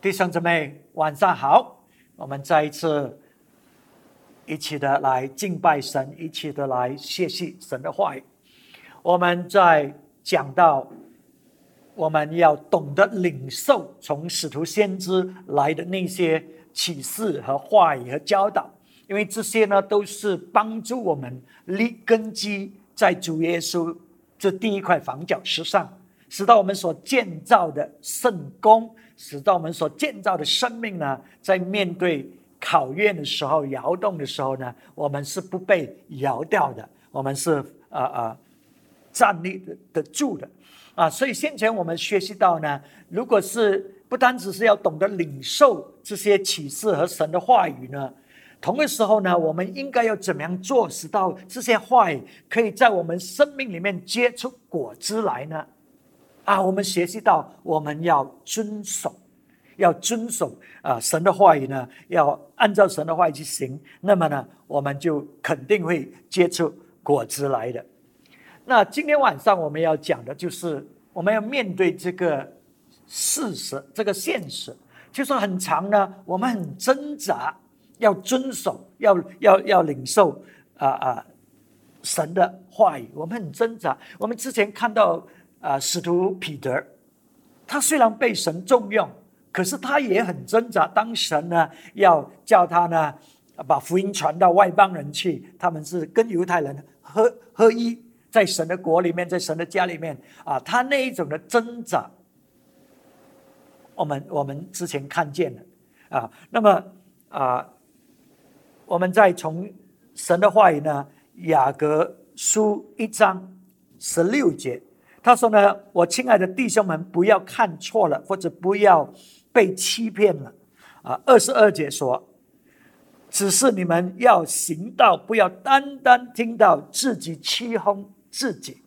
[0.00, 1.84] 弟兄姊妹，晚上好！
[2.14, 3.18] 我们再一次
[4.46, 8.22] 一起的来敬拜神，一起的来谢谢神的话语。
[9.02, 9.92] 我们在
[10.22, 10.88] 讲到
[11.96, 18.72] 我们要懂得领受从使徒先知来的那些启示和话语和教导，
[19.08, 23.96] 因为这些呢都是帮助我们立根基在主耶稣
[24.38, 25.92] 这第一块房角石上，
[26.28, 28.94] 使到我们所建造的圣功。
[29.20, 37.54] 使到我们所建造的生命呢，在面对考验的时候、摇动的时候呢，我们是不被摇掉的，我们是
[37.88, 38.38] 啊啊
[39.12, 40.48] 站立的得住的
[40.94, 41.10] 啊。
[41.10, 48.14] 所以先前我们学习到呢，如果是不单只是要懂得领受这些启示和神的话语呢，
[48.60, 55.66] 同个时候呢，我们应该要怎么样做，使到这些话语可以在我们生命里面结出果子来呢？
[56.48, 59.14] 啊，我们学习到我们要遵守，
[59.76, 63.78] 要遵守啊神的话语呢，要按照神的话语去行。
[64.00, 67.84] 那么呢，我们就肯定会结出果子来的。
[68.64, 70.82] 那今天晚上我们要讲的就是，
[71.12, 72.50] 我们要面对这个
[73.06, 74.74] 事实，这个现实，
[75.12, 77.54] 就是很长呢，我们很挣扎，
[77.98, 80.42] 要遵守，要要要领受
[80.78, 81.26] 啊啊
[82.02, 83.94] 神的话语，我们很挣扎。
[84.18, 85.22] 我们之前看到。
[85.60, 86.86] 啊，使徒彼得，
[87.66, 89.08] 他虽然被神重用，
[89.50, 90.86] 可是他也很挣扎。
[90.86, 93.12] 当神呢要叫他呢
[93.66, 98.00] 把福音传到外邦人去，他们是跟犹太人合合一，
[98.30, 102.08] 在神的国里面，在神的家里面啊，他那一种的挣扎，
[103.96, 105.62] 我们我们之前看见了
[106.18, 106.30] 啊。
[106.50, 106.84] 那么
[107.30, 107.68] 啊，
[108.86, 109.68] 我们再从
[110.14, 111.06] 神的话语呢，
[111.38, 113.52] 雅各书一章
[113.98, 114.80] 十六节。
[115.28, 119.06] 他说呢，我亲爱的弟兄们，不要看错了，或者不要
[119.52, 120.50] 被欺骗了。
[121.02, 122.26] 啊，二十二节说，
[123.28, 128.80] 只是你们要行道，不要单单听到自己欺哄自己。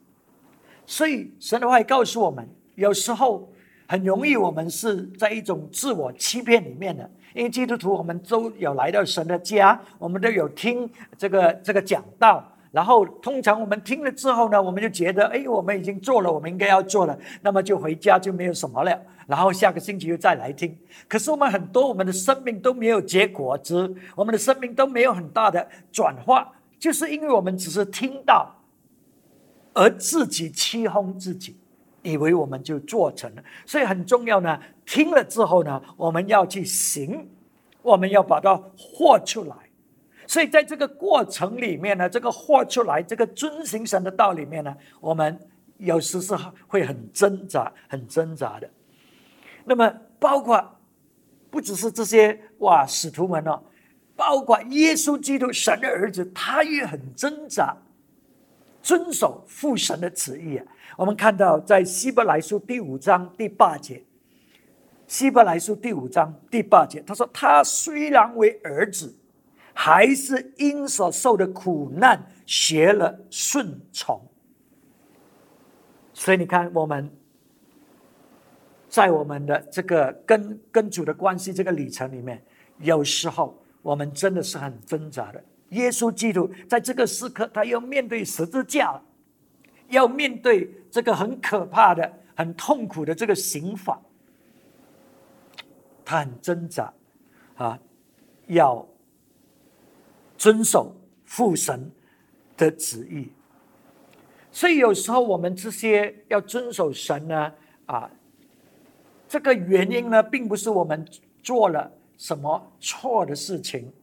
[0.87, 3.47] 所以神的话告诉我们，有时候
[3.87, 7.07] 很容易，我们是在一种自我欺骗里面的。
[7.35, 12.50] 因为基督徒，我们都有来到神的家，我们都有听这个这个讲道。
[12.71, 18.97] 然后，通常我们听了之后呢，我们就觉得，哎，我们已经做了，我们应该要做了，那么就回家就没有什么了。
[19.27, 20.77] 然后下个星期又再来听。
[21.07, 26.49] 可是我们很多，我们的生命都没有结果子，我们的生命都没有很大的转化，
[26.79, 28.55] 就是因为我们只是听到，
[29.73, 31.57] 而自己欺哄自己，
[32.03, 33.43] 以为我们就做成了。
[33.65, 37.27] 所以很重要呢，听了之后呢，我们要去行，
[37.81, 39.55] 我们要把它活出来。
[40.31, 45.37] 所以在这个过程里面呢，这个画出来，这个遵行神的道里面呢，我们
[45.75, 46.33] 有时是
[46.67, 48.69] 会很挣扎、很挣扎的。
[49.65, 50.79] 那么，包括
[51.49, 53.61] 不只是这些哇使徒们哦，
[54.15, 57.75] 包括耶稣基督神的儿子，他也很挣扎，
[58.81, 60.65] 遵守父神的旨意啊。
[60.95, 64.01] 我们看到在希伯来书第五章第八节，
[65.07, 69.13] 希伯来书第五章第八节，他说：“他虽然为儿子。”
[69.73, 74.21] 还是因所受的苦难学了顺从，
[76.13, 77.09] 所以你看，我们
[78.89, 82.43] 在我们的这个跟跟主的关系这个里程里面，
[82.79, 85.43] 有时候我们真的是很挣扎的。
[85.69, 89.01] 耶稣基督在这个时刻，他要面对十字架，
[89.87, 93.99] 要面对这个很可怕的、很痛苦的这个刑法，
[96.03, 96.93] 他很挣扎
[97.55, 97.79] 啊，
[98.47, 98.85] 要。
[100.41, 100.91] 遵守
[101.23, 101.91] 父神
[102.57, 103.29] 的旨意，
[104.51, 107.53] 所以有时候我们这些要遵守神呢，
[107.85, 108.09] 啊，
[109.27, 111.07] 这个原因呢，并不是我们
[111.43, 113.93] 做了什么错的事情，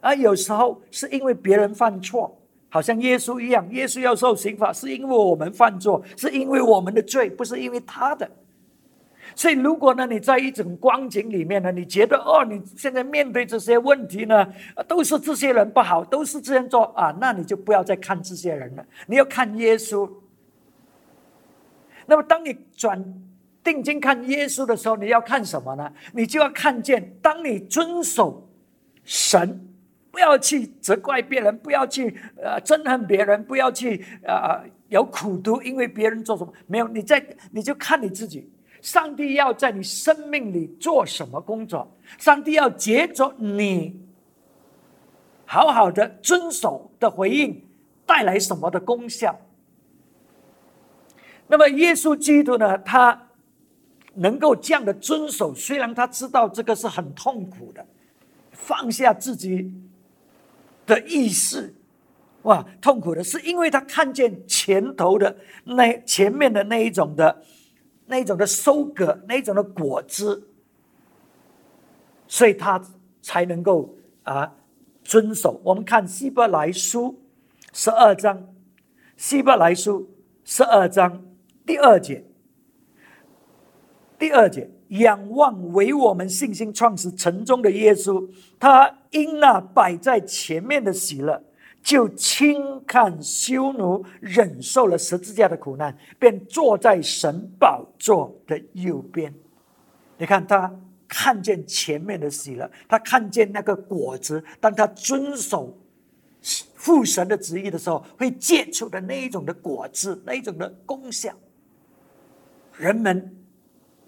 [0.00, 8.30] 而有时候是因为别人犯错，好像耶稣一样，耶稣要受刑罚，是因为我们犯错，是因为我们的罪，不是因为他的。
[9.34, 14.46] 所以，如果呢，你在一种光景里面呢，你觉得哦，你现在面对这些问题呢，
[14.86, 20.10] 都是这些人不好，都是这样做啊，那你就不要再看这些人了，你要看耶稣。
[22.06, 23.02] 那么，当你转
[23.62, 25.92] 定睛看耶稣的时候，你要看什么呢？
[26.12, 28.48] 你就要看见，当你遵守
[29.04, 29.68] 神，
[30.10, 38.50] 不要去责怪别人，不要去呃憎恨别人，不要去呃有苦读，因为别人做什么没有，你在你就看你自己。
[38.80, 41.90] 上帝要在你生命里做什么工作？
[42.18, 44.00] 上帝要接着你
[45.44, 47.66] 好好的遵守的回应
[48.06, 49.38] 带来什么的功效？
[51.46, 52.76] 那么耶稣基督呢？
[52.78, 53.28] 他
[54.14, 57.86] 能够这样的遵守，虽然他知道这个是很痛苦的，
[58.50, 59.72] 放下自己
[60.86, 61.74] 的意识，
[62.42, 67.42] 哇，痛苦的是因为他看见前头的那前面的那一种的
[68.08, 70.48] 那种的收割，那种的果子，
[72.26, 72.82] 所以他
[73.22, 74.52] 才能够啊
[75.04, 75.60] 遵守。
[75.62, 77.20] 我们看希伯来书
[77.72, 78.48] 十二章，
[79.16, 80.08] 希伯来书
[80.44, 81.22] 十二章
[81.64, 82.24] 第二节。
[84.18, 88.28] 第二节，仰望为我们信心创始成终的耶稣，
[88.58, 91.40] 他因那摆在前面的喜乐，
[91.88, 99.32] 就轻看羞奴，忍受了十字架的苦难，便坐在神宝座的右边。
[100.18, 100.70] 你看他
[101.08, 105.74] 看见前面的喜乐，他看见那个果子，当他遵守
[106.74, 111.34] 父神的旨意的时候，会结出的那一种的果子，那一种的功效，
[112.76, 113.34] 人们。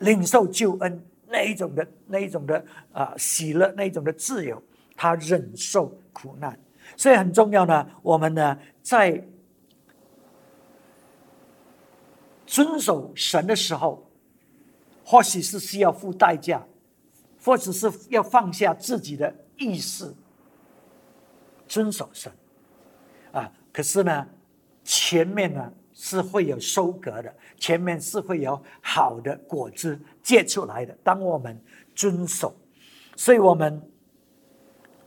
[0.01, 4.63] 领受救恩那一种的那一种的啊喜乐那一种的自由，
[4.97, 6.59] 他忍受苦难，
[6.97, 7.87] 所以很重要呢。
[8.03, 9.23] 我们呢在
[12.47, 14.11] 遵守神的时候，
[15.05, 16.67] 或许是需要付代价，
[17.45, 20.15] 或者是要放下自己的意识，
[21.67, 22.33] 遵守神
[23.33, 23.53] 啊。
[23.73, 24.27] 可是呢，
[24.85, 25.73] 前面呢？
[25.93, 30.97] 是会有收割的，前面是会有好的果子结出来的。
[31.05, 31.63] 当我们
[31.95, 32.57] 遵守，
[33.17, 33.83] 所以我们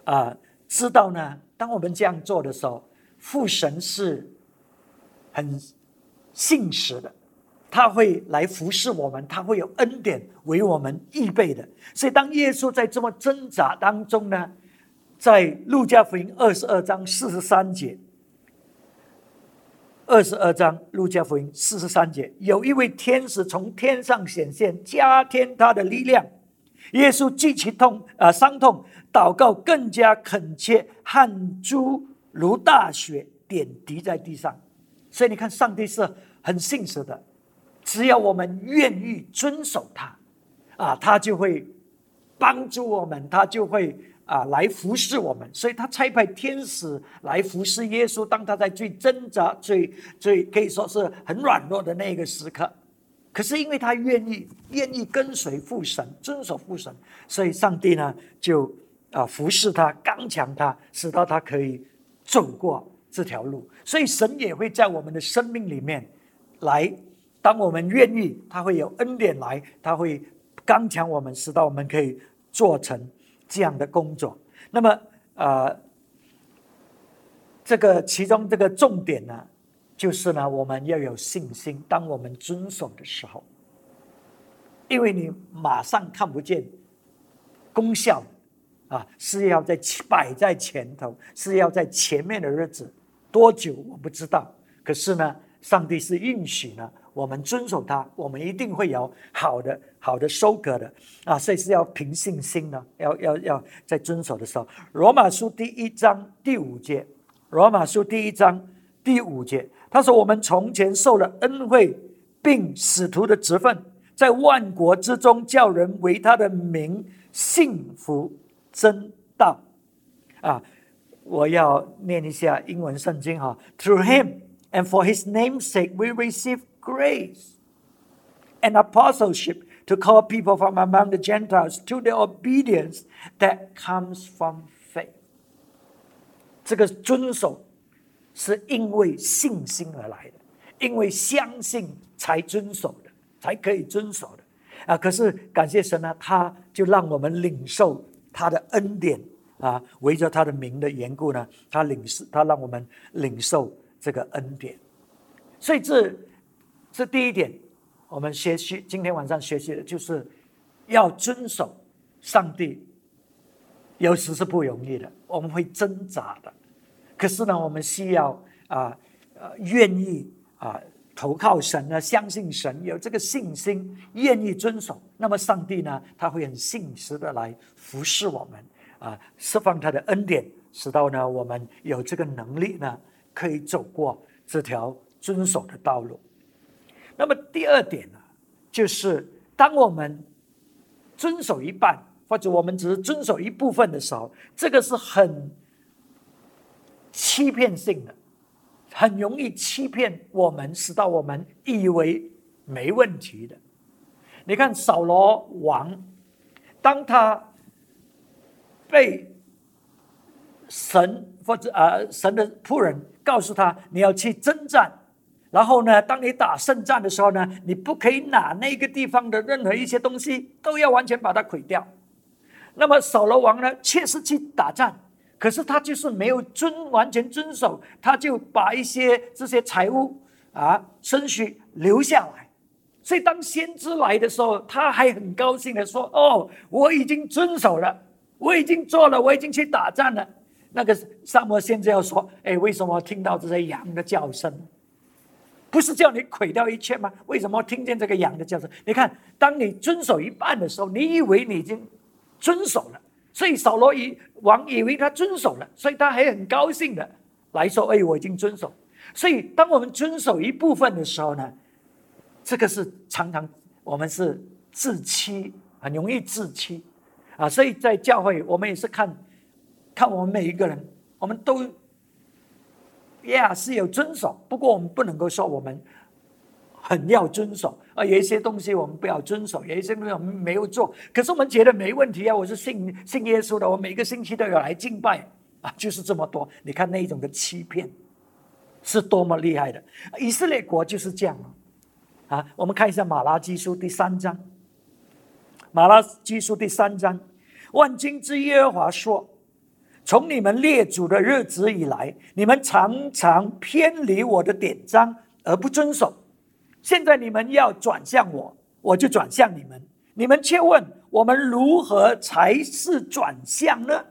[0.04, 0.38] 啊
[0.74, 2.84] 知道呢，当我们这样做的时候，
[3.20, 4.28] 父神是
[5.32, 5.62] 很
[6.34, 7.14] 信实的，
[7.70, 11.64] 他会来服侍我们，他会有恩典为我们预备的。
[11.94, 14.52] 所以当耶稣在这么挣扎当中呢，
[15.20, 17.96] 在路加福音二十二章四十三节。
[20.08, 26.26] 二十二章路加福音四十三节，有一位天使从天上显现，加添他的力量。
[26.92, 34.56] 耶稣极其痛啊，伤痛，祷告更加恳切，汗珠如大雪点滴在地上。
[35.10, 36.08] 所以你看，上帝是
[36.42, 37.24] 很信实的，
[37.84, 40.16] 只要我们愿意遵守他，
[40.78, 41.66] 啊，他就会
[42.38, 43.98] 帮助我们，他就会。
[44.26, 48.26] 啊，来服侍我们，所以他差派天使来服侍耶稣。
[48.26, 52.74] 当他在最挣扎、最最可以说是很软弱的那个时刻，
[53.34, 56.96] 可是因为他愿意愿意跟随父神、遵守父神，
[57.28, 58.74] 所以上帝呢就
[59.12, 61.86] 啊服侍他、刚强他，使到他可以
[62.24, 63.68] 走过这条路。
[63.84, 66.08] 所以神也会在我们的生命里面
[66.60, 66.90] 来，
[67.42, 70.24] 当我们愿意，他会有恩典来，他会
[70.64, 72.18] 刚强我们，使到我们可以
[72.52, 73.06] 做成。
[73.46, 74.36] 这样的工作，
[74.72, 75.00] 那么
[75.36, 75.80] 呃，
[77.64, 79.46] 这个其中这个重点呢，
[79.96, 81.82] 就是呢，我们要有信心。
[81.88, 83.44] 当我们遵守的时候，
[84.88, 86.66] 因为你马上看不见
[87.72, 88.24] 功效
[88.88, 89.80] 啊，是要在
[90.10, 92.94] 摆在前头，是要在前面的日子
[93.32, 94.54] 多久我不知道。
[94.84, 96.92] 可是呢，上帝是允许呢。
[97.14, 100.92] 我们遵守它，我们一定会有好的、好的收割的
[101.26, 101.38] 啊！
[101.38, 107.02] 所以是要凭信心的，要要要在遵守的时候，《罗马书》第一章第五节，
[107.52, 108.68] 《罗马书》第一章
[109.04, 111.96] 第五节，他说：“我们从前受了恩惠，
[112.42, 113.82] 并使徒的职分，
[114.16, 118.34] 在万国之中叫人为他的名幸福
[118.72, 119.62] 真道。”
[120.42, 120.62] 啊，
[121.24, 127.54] 我要念一下英文圣经哈：“Through him and for his namesake, we receive。” grace
[128.62, 133.04] and apostleship to call people from among the Gentiles to the obedience
[133.40, 135.08] that comes from faith。
[136.66, 137.64] 这个遵守
[138.34, 143.10] 是因为信心而来的，因为相信才遵守的，
[143.40, 144.44] 才可以遵守的
[144.86, 144.98] 啊！
[144.98, 149.20] 可是感谢神呢，他就让我们领受他的恩典
[149.60, 154.78] 啊，围着他的名的缘故呢，他领受，他让我们领受这个恩典，
[155.60, 156.14] 所以这。
[156.96, 157.52] 这第一点，
[158.08, 160.24] 我们学习今天晚上学习的就是
[160.86, 161.76] 要遵守
[162.22, 162.86] 上帝。
[163.98, 166.54] 有时是不容易的，我们会挣扎的。
[167.24, 168.38] 可是呢，我们需要
[168.68, 168.98] 啊
[169.40, 170.78] 呃愿意啊
[171.16, 175.02] 投靠神呢，相信神，有这个信心，愿意遵守。
[175.16, 178.62] 那么上帝呢，他会很信实的来服侍我们
[179.00, 183.00] 啊，释放他的恩典，使到呢我们有这个能力呢，
[183.34, 186.20] 可以走过这条遵守的道路。
[187.16, 188.20] 那么第二点呢，
[188.70, 189.26] 就是
[189.56, 190.22] 当我们
[191.16, 195.50] 遵守一半，或者我们只是遵守一部分的时候，这个是很
[197.14, 198.14] 欺骗性的，
[198.92, 202.30] 很容易欺骗我们，使到我们以为
[202.66, 203.56] 没问题的。
[204.46, 206.04] 你看扫罗王，
[206.82, 207.42] 当他
[208.90, 209.32] 被
[210.68, 214.92] 神或者呃神的仆人告诉他你要去征战，
[215.52, 221.88] 然后呢，当你打胜仗的时候呢，你不可以拿那个地方的任何一些东西，都要完全把它毁掉。
[222.74, 225.00] 那么扫罗王呢，确实去打仗，
[225.38, 230.18] 可是他就是没有遵完全遵守，他就把一些这些财物
[230.54, 232.50] 啊、牲畜留下来。
[233.02, 238.02] 所以当先知来的时候，他还很高兴的说：“哦，我已经遵守了，
[238.38, 240.26] 我已经做了，我已经去打仗了。”
[240.72, 244.54] 那个萨摩先知要说：“哎，为什么听到这些羊的叫声？
[245.70, 247.12] 不是叫你毁掉一切吗？
[247.26, 248.70] 为什么听见这个羊的叫声？
[248.86, 251.86] 你看，当你遵守一半的时候，你以为你已经……”
[252.40, 253.00] 遵守了，
[253.34, 257.10] 所以扫罗以王以为他遵守了，所以他还很高兴的
[257.54, 258.72] 来说：“哎，我已经遵守。”
[259.14, 261.54] 所以，当我们遵守一部分的时候呢，
[262.44, 263.48] 这个是常常
[263.84, 266.84] 我们是自欺，很容易自欺
[267.36, 267.50] 啊。
[267.50, 269.18] 所以在教会，我们也是看
[269.94, 270.88] 看我们每一个人，
[271.20, 271.68] 我们都
[273.24, 275.82] 呀是有遵守，不过我们不能够说我们。
[276.86, 280.94] 很要遵守啊，有一些东西我们不要遵守，有一些东西我们没有做。
[281.14, 285.26] 可是我们觉得没问题啊，我是信信耶稣的，我每个星期都有来敬拜
[285.62, 286.48] 啊，就是这么多。
[286.62, 287.90] 你看那种的欺骗
[288.82, 289.82] 是多么厉害的！
[290.20, 291.38] 以色列国就是这样
[292.28, 292.46] 啊。
[292.58, 294.38] 我们看一下马拉基书第三章，
[295.72, 297.18] 马拉基书第三章，
[297.72, 299.26] 万军之耶和华说
[300.04, 306.14] ：“从你们列祖的日子以来，你们常常偏离我的典章而不遵守。”
[306.84, 309.82] 现在你们要转向我，我就转向你们。
[310.14, 314.06] 你们却问我们如何才是转向呢？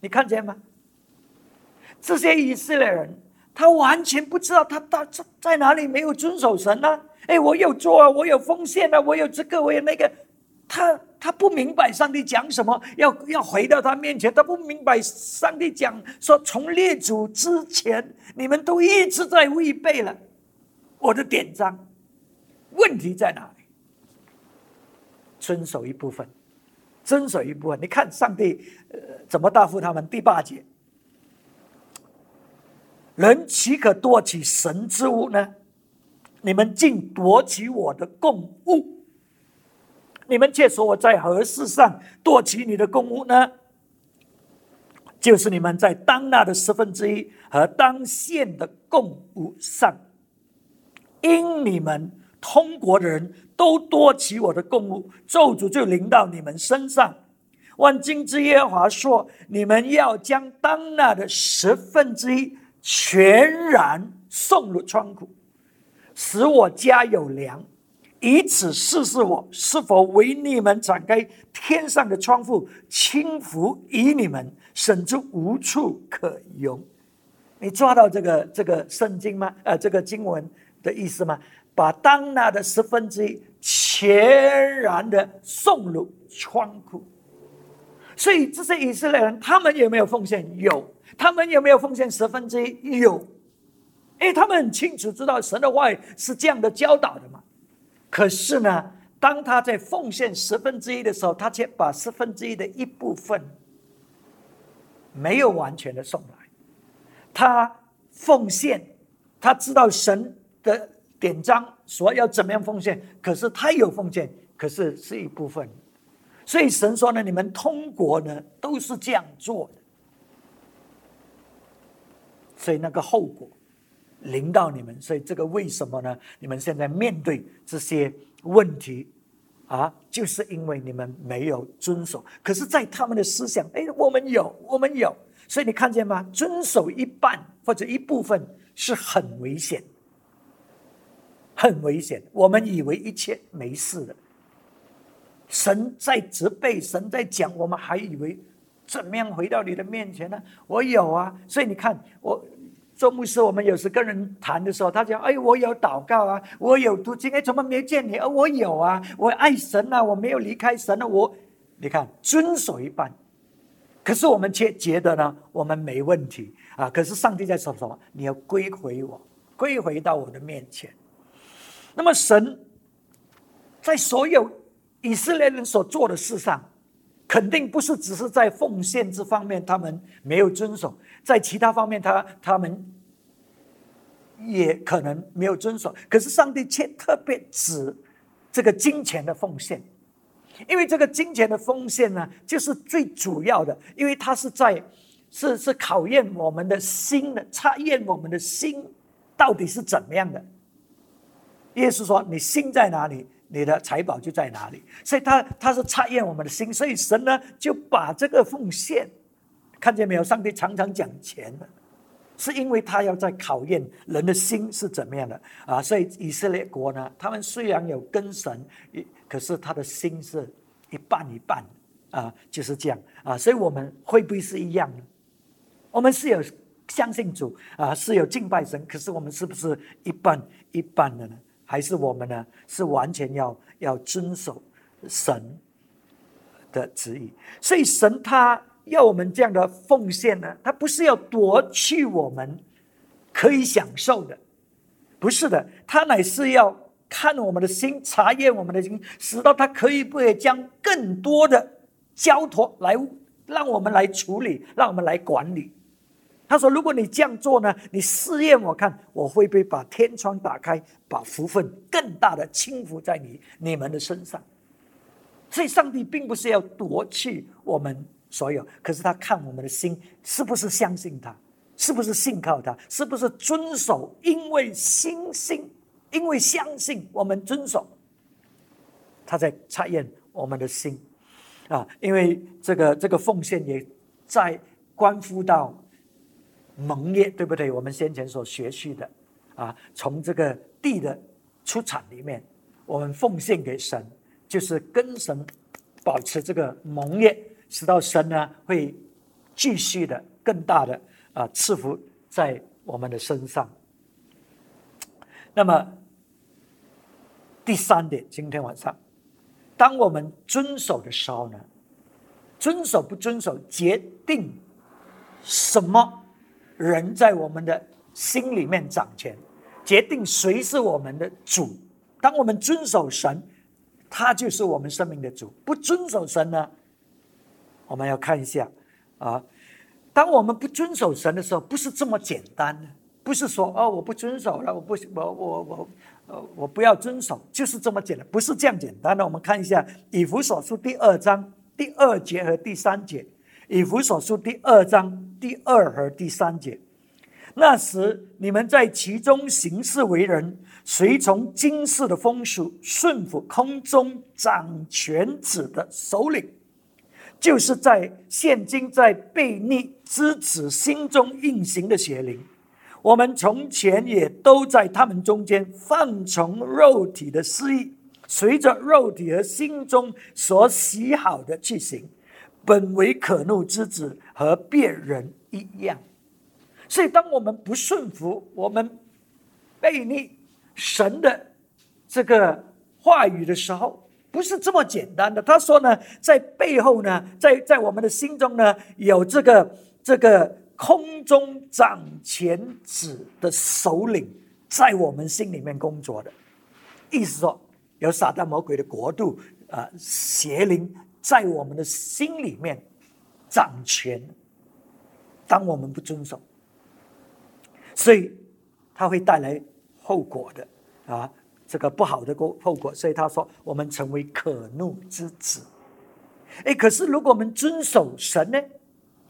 [0.00, 0.54] 你看见吗？
[1.98, 3.18] 这些以色列人，
[3.54, 7.00] 他完全不知道他到在在哪里没有遵守神呢？
[7.26, 10.10] 哎，我有做啊，我有奉献啊，我有这个，我有那个。
[10.68, 14.34] 他他不明白上帝讲什么，要要回到他面前。
[14.34, 18.04] 他不明白上帝讲说，从列祖之前，
[18.34, 20.16] 你们都一直在违背了
[20.98, 21.85] 我的典章。
[22.76, 23.64] 问题在哪里？
[25.38, 26.28] 遵守一部分，
[27.04, 27.78] 遵守一部分。
[27.80, 30.08] 你看上帝呃怎么答复他们？
[30.08, 30.64] 第八节，
[33.14, 35.54] 人岂可夺取神之物呢？
[36.40, 39.04] 你们竟夺取我的供物，
[40.26, 43.52] 你们却说我在何事上夺取你的供物呢？
[45.20, 49.96] 就是你们在当纳的十分之一和当献的供物上，
[51.20, 52.10] 因你们。
[52.40, 57.14] 通国的人都多起我的供物，咒诅就临到你们身上。
[57.76, 65.28] 万金之耶华说：“你们要将当纳的十分之一全然送入仓库，
[66.14, 67.62] 使我家有粮，
[68.20, 76.82] 以此试试我是否为你们展开天上的窗户，轻浮以你们，甚至无处可容。”
[77.60, 79.54] 你抓到这个这个圣经吗？
[79.64, 80.48] 呃，这个经文
[80.82, 81.38] 的意思吗？
[81.76, 87.06] 把当纳的十分之一全然的送入仓库，
[88.16, 90.58] 所以这些以色列人，他们有没有奉献？
[90.58, 90.90] 有。
[91.18, 92.98] 他们有没有奉献十分之一？
[93.00, 93.22] 有。
[94.18, 97.42] 哎，他们很清楚知道神的话是这样的教导的嘛。
[98.08, 103.42] 可是呢，当他在奉献十分之一的时候，他却把十分之一的一部分
[105.12, 106.46] 没有完全的送来。
[107.34, 107.70] 他
[108.10, 108.82] 奉献，
[109.38, 110.88] 他知道神的。
[111.18, 115.68] 典章说要怎么样奉献，可是他有奉献，可是是一部分，
[116.44, 119.80] 所以神说呢，你们通国呢都是这样做的，
[122.56, 123.48] 所以那个后果
[124.20, 126.18] 临到你们，所以这个为什么呢？
[126.38, 129.08] 你们现在面对这些问题
[129.66, 132.24] 啊，就是因为你们没有遵守。
[132.42, 135.14] 可是，在他们的思想，哎，我们有，我们有，
[135.48, 136.22] 所以你看见吗？
[136.32, 139.82] 遵守一半或者一部分是很危险。
[141.56, 144.14] 很危险，我们以为一切没事的，
[145.48, 148.38] 神在责备，神在讲，我们还以为
[148.86, 150.40] 怎么样回到你的面前呢？
[150.66, 152.44] 我有啊，所以你看，我
[152.94, 161.34] 周牧师，我们有时跟人谈的时候，他讲：“哎，我有祷告啊，我有读经，哎，怎么没见你？”而我有啊，我爱神啊，我没有离开神啊，我
[161.78, 163.12] 你看遵守一半，
[164.04, 166.88] 可是我们却觉得呢，我们没问题啊。
[166.90, 167.98] 可是上帝在说什么？
[168.12, 169.20] 你要归回我，
[169.56, 170.90] 归回到我的面前。
[171.96, 172.60] 那么神
[173.80, 174.50] 在所有
[175.00, 176.62] 以色列人所做的事上，
[177.26, 182.84] 肯定不是只是在奉献这方面他们没有遵守，在其他方面他他们
[184.46, 185.94] 也可能没有遵守。
[186.08, 187.96] 可是上帝却特别指
[188.52, 189.82] 这个金钱的奉献，
[190.68, 194.82] 因为这个金钱的奉献呢，就是最主要的，因为它是在
[195.30, 198.84] 是是考验我们的心的，测验我们的心
[199.34, 200.44] 到底是怎么样的。
[201.76, 209.08] 耶稣说：“你心在哪里，你的财宝就在哪里。”所以，他他是测验我们的心，所以神呢就把这个奉献，
[209.80, 210.22] 看见没有？
[210.22, 211.66] 上帝常常讲钱的。
[212.38, 218.62] 是因为他要在考验人的心是怎么样的啊，所以以色列国呢，他们虽然有跟神，
[219.26, 220.46] 可是他的心是
[220.90, 221.64] 一半一半
[222.10, 223.38] 啊，就是这样啊。
[223.38, 225.02] 所以我们会不会是一样呢？
[225.90, 226.42] 我们是有
[226.88, 230.38] 相信主啊，是有敬拜神，可是我们是不是一半
[230.72, 231.38] 一半的呢？
[231.66, 234.62] 还是我们呢是完全要要遵守
[235.06, 235.42] 神
[236.72, 237.30] 的旨意？
[237.60, 238.58] 所以神他。
[238.86, 240.56] 要我们这样的奉献呢？
[240.62, 242.56] 他不是要夺去我们
[243.32, 244.38] 可以享受的，
[245.18, 246.72] 不是的，他乃是要
[247.08, 251.68] 看我们的心，查验我们的心，使到他可以不可以将更多的
[252.14, 252.94] 交托来
[253.44, 255.72] 让我们来处理，让我们来管理。
[256.48, 264.42] 他说：“如果你这样做呢，你试验我看，我会不会把天窗打开，把福分更大的倾覆在你你们的身上？”
[265.50, 268.04] 所以，上帝并不是要夺去我们。
[268.28, 271.34] 所有，可是他看我们的心是不是相信他，
[271.76, 274.14] 是不是信靠他，是不是遵守？
[274.20, 275.70] 因为信心，
[276.10, 277.86] 因为相信，我们遵守。
[279.24, 281.00] 他在查验我们的心
[281.68, 283.86] 啊，因为这个这个奉献也
[284.26, 284.60] 在
[284.96, 285.72] 关乎到
[286.76, 287.70] 蒙业，对不对？
[287.70, 289.10] 我们先前所学习的
[289.54, 291.18] 啊，从这个地的
[291.64, 292.42] 出产里面，
[292.84, 294.06] 我们奉献给神，
[294.46, 295.44] 就是跟神
[296.04, 297.36] 保持这个盟业。
[297.68, 298.94] 使到神呢会
[299.56, 301.00] 继续的更大的
[301.32, 303.68] 啊赐福在我们的身上。
[305.52, 305.92] 那么
[307.64, 308.96] 第三点，今天晚上，
[309.76, 311.58] 当我们遵守的时候呢，
[312.60, 314.52] 遵守不遵守决定
[315.42, 316.24] 什么
[316.76, 317.82] 人在我们的
[318.14, 319.36] 心里面掌权，
[319.84, 321.76] 决定谁是我们的主。
[322.20, 323.42] 当我们遵守神，
[324.08, 326.68] 他就是我们生命的主；不遵守神呢？
[327.86, 328.68] 我们要看一下，
[329.18, 329.42] 啊，
[330.12, 332.88] 当我们不遵守神的时候，不是这么简单的，
[333.22, 335.88] 不是说哦，我不遵守了，我不，我我我，
[336.26, 339.24] 呃，我不要遵守，就是这么简单，不是这样简单的。
[339.24, 343.22] 我们看一下《以弗所书》第二章第二节和第三节，
[343.68, 346.78] 《以弗所书》第二章第二和第三节。
[347.54, 356.48] 那时你们在其中行事为人，随从今世的风俗，顺服空中掌权者的首领。
[357.40, 362.40] 就是在现今在悖逆之子心中运行的邪灵，
[363.02, 367.92] 我们从前也都在他们中间放从肉体的私意，
[368.28, 372.08] 随着肉体和心中所喜好的去行，
[372.66, 375.96] 本为可怒之子，和别人一样。
[376.88, 378.98] 所以，当我们不顺服，我们
[379.80, 380.36] 背逆
[380.74, 381.46] 神的
[382.06, 382.64] 这个
[382.98, 385.40] 话语的时候，不是这么简单的。
[385.42, 394.30] 他说呢，在背后呢，在在我们的心中呢，有这个这个空中掌权子的首领
[394.68, 396.30] 在我们心里面工作的，
[397.10, 397.60] 意思说
[397.98, 399.38] 有撒旦魔鬼的国度
[399.70, 400.94] 啊，邪灵
[401.26, 402.80] 在我们的心里面
[403.48, 404.22] 掌权。
[405.44, 406.40] 当我们不遵守，
[407.96, 408.32] 所以
[408.94, 409.60] 他会带来
[410.00, 410.68] 后果的
[411.06, 411.28] 啊。
[411.66, 415.66] 这个不好的后后果，所以他说我们成为可怒之子。
[416.64, 418.62] 哎，可是如果我们遵守神呢，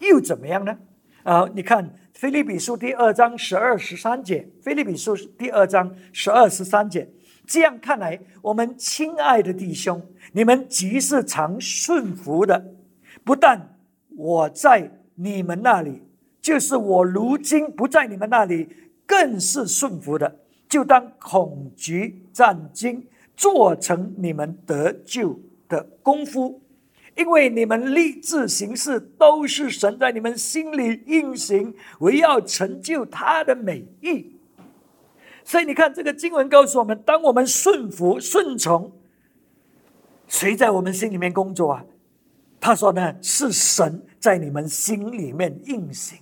[0.01, 0.79] 又怎么样呢？
[1.23, 1.83] 啊，你看
[2.13, 7.09] 《菲利比书》第二章十二十三节，《菲利比书》第二章十二十三节。
[7.47, 10.05] 这样看来，我们亲爱的弟兄，
[10.37, 12.63] 你们即是常顺服的，
[13.25, 13.75] 不但
[14.15, 16.03] 我在你们那里，
[16.43, 18.69] 就是我如今不在你们那里，
[19.07, 20.41] 更是顺服的。
[20.69, 23.03] 就当恐惧战惊，
[23.35, 26.61] 做成你们得救的功夫，
[27.17, 34.37] 因为你们立志行事，都是神在你们心里运行，为要成就他的美意。
[35.45, 38.93] 所以你看，这个经文告诉我们：当我们顺服、顺从，
[40.29, 41.85] 谁在我们心里面工作啊？
[42.61, 46.19] 他说呢，是神在你们心里面运行。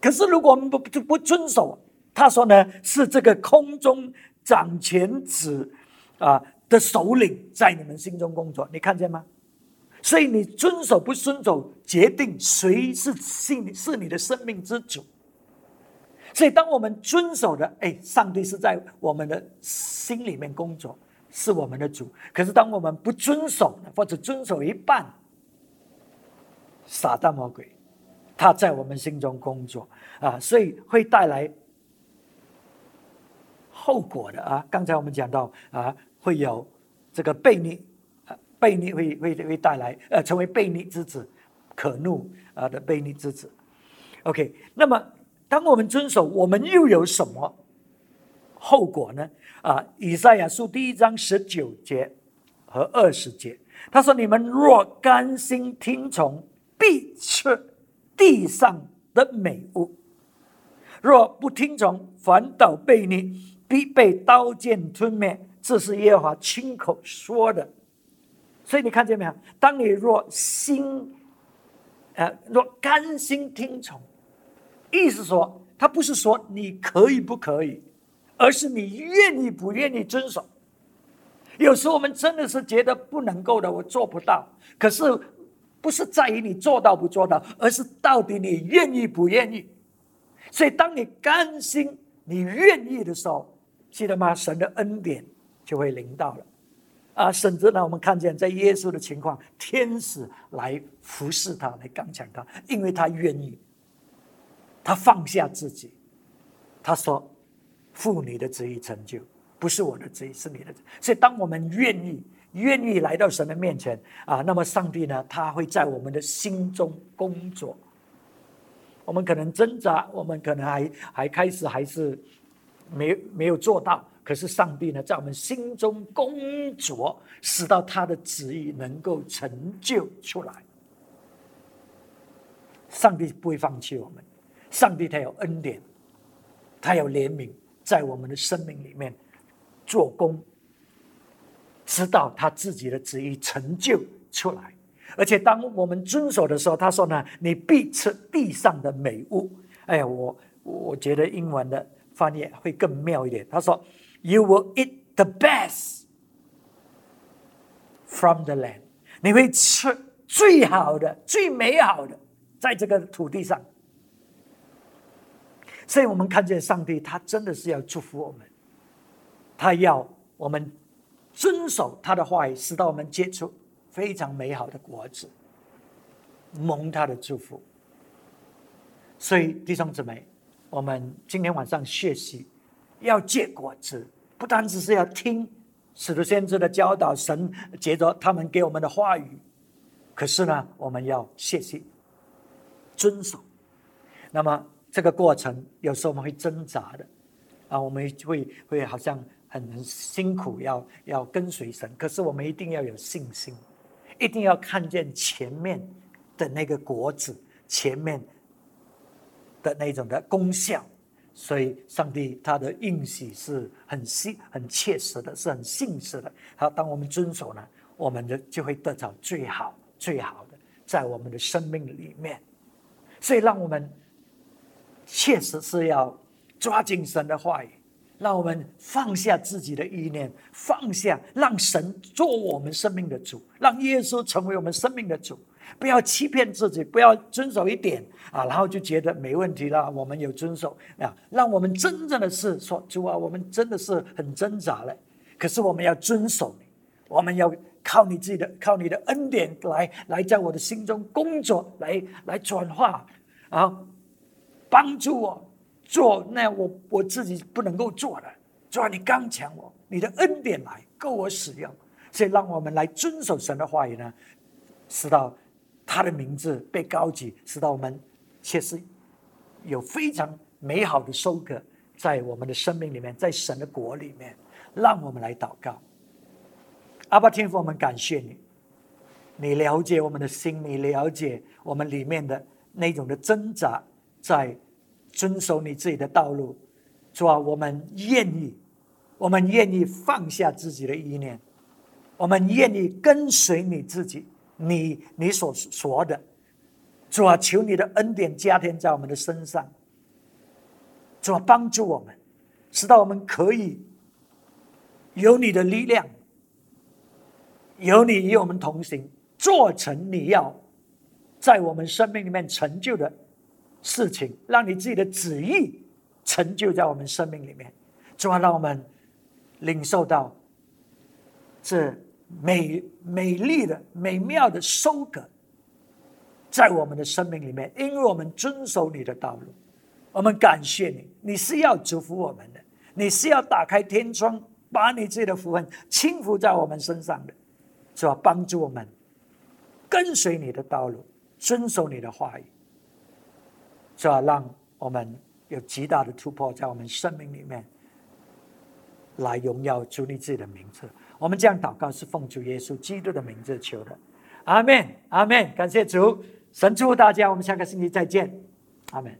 [0.00, 1.78] 可是如果我们不不不遵守，
[2.12, 5.70] 他说呢，是这个空中掌权子
[6.18, 9.24] 啊的首领在你们心中工作，你看见吗？
[10.02, 15.04] 所以你遵守不遵守，决定谁是信是你的生命之主。
[16.32, 20.98] 所以当我们遵守的，哎，上帝是在我们的心里面工作，
[21.36, 22.10] 是我们的主。
[22.32, 25.04] 可是当我们不遵守或者遵守一半，
[26.86, 27.70] 撒旦魔鬼
[28.38, 29.86] 他在我们心中工作
[30.18, 31.52] 啊，所以会带来
[33.70, 34.66] 后果的啊。
[34.70, 36.66] 刚才我们讲到啊，会有
[37.12, 37.84] 这个悖逆，
[38.58, 41.28] 悖逆会会会带来呃，成为悖逆之子，
[41.74, 43.52] 可怒啊的悖逆之子。
[44.22, 45.12] OK，那么
[45.48, 47.54] 当我们遵守，我们又有什么
[48.54, 49.28] 后果呢？
[49.66, 52.08] 啊，以赛亚书第一章十九节
[52.66, 53.58] 和二十节，
[53.90, 56.40] 他说：“你们若甘心听从，
[56.78, 57.60] 必吃
[58.16, 58.80] 地上
[59.12, 59.90] 的美物；
[61.02, 67.68] 若不听从，反倒被你必被刀剑吞灭。”这是耶和华亲口说的。
[68.64, 69.34] 所以你看见没有？
[69.58, 71.12] 当你若心，
[72.14, 74.00] 呃，若甘心听从。
[74.92, 77.82] 意思说，他不是说你可以不可以，
[78.36, 80.46] 而是你愿意不愿意遵守。
[81.58, 84.46] 有时我们真的是觉得不能够的，我做不到。
[84.78, 85.02] 可是
[85.80, 89.66] 不是在于你做到不做到，而是到底你愿意不愿意。
[90.50, 93.56] 所以，当你甘心、你愿意的时候，
[93.90, 94.34] 记得吗？
[94.34, 95.24] 神的恩典
[95.64, 96.46] 就会临到了。
[97.14, 103.58] 啊，甚至呢，我们看见在耶稣的情况，天使来服侍他，来刚强他，因为他愿意。
[104.84, 105.92] 他放下自己，
[106.82, 107.26] 他说
[107.96, 109.18] ：“父你的旨意成就，
[109.58, 110.66] 不是我的旨意，是你的。”
[111.00, 117.74] 所以，当我们愿意、愿意来到神的面前啊，那么上帝呢，他会在我们的心中工作。
[119.06, 122.18] 我们可能挣扎，我们可能还还开始还是
[122.92, 130.52] 没没有做到，可是上帝呢，在我们心中工作，使到他的旨意能够成就出来。
[132.90, 134.22] 上帝不会放弃我们。
[134.70, 135.80] 上帝他有恩典，
[136.80, 137.50] 他有怜悯，
[137.86, 139.14] 在我们的生命里面
[139.86, 140.42] 做工，
[141.86, 144.74] 直到他自己的旨意成就出来。
[145.16, 149.48] 而且当我们遵守的时候，他说呢：“你必吃地上的美物。”
[149.86, 153.46] 哎呀，我我觉得英文的翻译会更妙一点。
[153.48, 153.82] 他说
[154.22, 156.06] ：“You will eat the best
[158.04, 158.80] from the land。”
[159.22, 159.96] 你会吃
[160.26, 162.18] 最好的、最美好的，
[162.58, 163.64] 在这个土地上。
[165.88, 168.44] 所以我们看见上帝，他真的是要祝福我们，
[169.56, 170.70] 他要我们
[171.32, 173.54] 遵守他的话语，使到我们结出
[173.90, 175.30] 非常美好的果子，
[176.58, 177.62] 蒙他的祝福。
[179.16, 180.26] 所以弟兄姊妹，
[180.70, 182.48] 我们今天晚上学习
[182.98, 184.04] 要结果子，
[184.36, 185.48] 不单只是要听
[185.94, 189.38] 使徒先知的教导，神接着他们给我们的话语，
[190.16, 191.86] 可是呢，我们要学习
[192.96, 193.38] 遵守。
[194.32, 194.66] 那么。
[194.96, 197.06] 这个过程有时候我们会挣扎的，
[197.68, 201.94] 啊，我们会会好像很辛苦，要要跟随神。
[201.98, 203.54] 可是我们一定要有信心，
[204.18, 205.86] 一定要看见前面
[206.38, 208.18] 的那个果子，前面
[209.62, 210.82] 的那种的功效。
[211.34, 216.32] 所以，上帝他的应许是很信、很切实的，是很信实的。
[216.56, 217.62] 好，当我们遵守呢，
[217.98, 220.56] 我们的就会得到最好、最好的，
[220.86, 222.40] 在我们的生命里面。
[223.20, 223.86] 所以，让我们。
[225.06, 226.14] 确实是要
[226.58, 227.70] 抓紧神的话语，
[228.18, 235.38] 让我们放下自己的意念，放下让神做我们生命的主，让耶稣成为我们生命的主。
[235.78, 239.90] 不要欺骗自己，不要遵守一点啊，然后就觉得没问题了。
[239.90, 244.96] 我们有遵守啊，让我们真正的是说主啊，我们真的是很挣扎了。
[245.36, 246.66] 可是我们要遵守你，
[247.08, 253.04] 我们要靠你自己的，靠你的恩典来来在我的心中工作，来来转化
[253.50, 253.76] 啊。
[254.68, 255.50] 帮助我
[255.84, 258.26] 做那我我自己不能够做的，
[258.70, 261.70] 主啊，你刚强我，你的恩典来够我使用，
[262.10, 264.12] 所以让我们来遵守神的话语呢，
[264.88, 265.32] 使到
[265.84, 267.98] 他的名字被高举，使到我们
[268.42, 268.82] 确实
[269.64, 271.62] 有非常美好的收割
[271.96, 274.36] 在我们的生命里面，在神的国里面，
[274.74, 275.80] 让我们来祷告。
[277.10, 278.36] 阿爸天父，我们感谢你，
[279.36, 283.80] 你了解我们的心，你了解我们里面的那种的挣扎。
[284.26, 284.58] 在
[285.12, 286.58] 遵守你自己的道路，
[287.12, 288.58] 主啊，我们愿意，
[289.18, 291.38] 我们愿意放下自己的意念，
[292.16, 296.20] 我们愿意跟随你自己，你你所说的，
[297.08, 299.64] 主啊，求你的恩典加添在我们的身上，
[301.22, 302.12] 主啊，帮助我们，
[302.72, 303.80] 使到我们可以
[305.14, 306.04] 有你的力量，
[307.78, 309.08] 有你与我们同行，
[309.38, 310.52] 做成你要
[311.38, 313.12] 在我们生命里面成就的。
[313.86, 315.80] 事情，让你自己的旨意
[316.24, 317.72] 成就在我们生命里面，
[318.16, 318.84] 主啊，让我们
[319.60, 320.34] 领受到
[321.62, 321.94] 这
[322.42, 325.24] 美美丽的、美妙的收割，
[326.50, 329.46] 在我们的生命里面，因为我们遵守你的道路，
[330.10, 332.60] 我们感谢你，你是要祝福我们的，
[332.92, 337.32] 你是要打开天窗，把你自己的福分倾覆在我们身上的，
[337.94, 338.18] 是吧？
[338.20, 338.84] 帮助我们
[339.88, 341.06] 跟随你的道路，
[341.38, 342.44] 遵守你的话语，
[343.96, 344.20] 是吧？
[344.20, 347.64] 让我们有极大的突破，在我们生命里面。
[349.20, 350.86] 来荣耀主你自己的名字，
[351.18, 353.98] 我们这样祷告是奉主耶稣基督的名字求的，
[354.44, 358.30] 阿门，阿门，感谢主，神祝福大家，我们下个星期再见，
[358.92, 359.18] 阿门。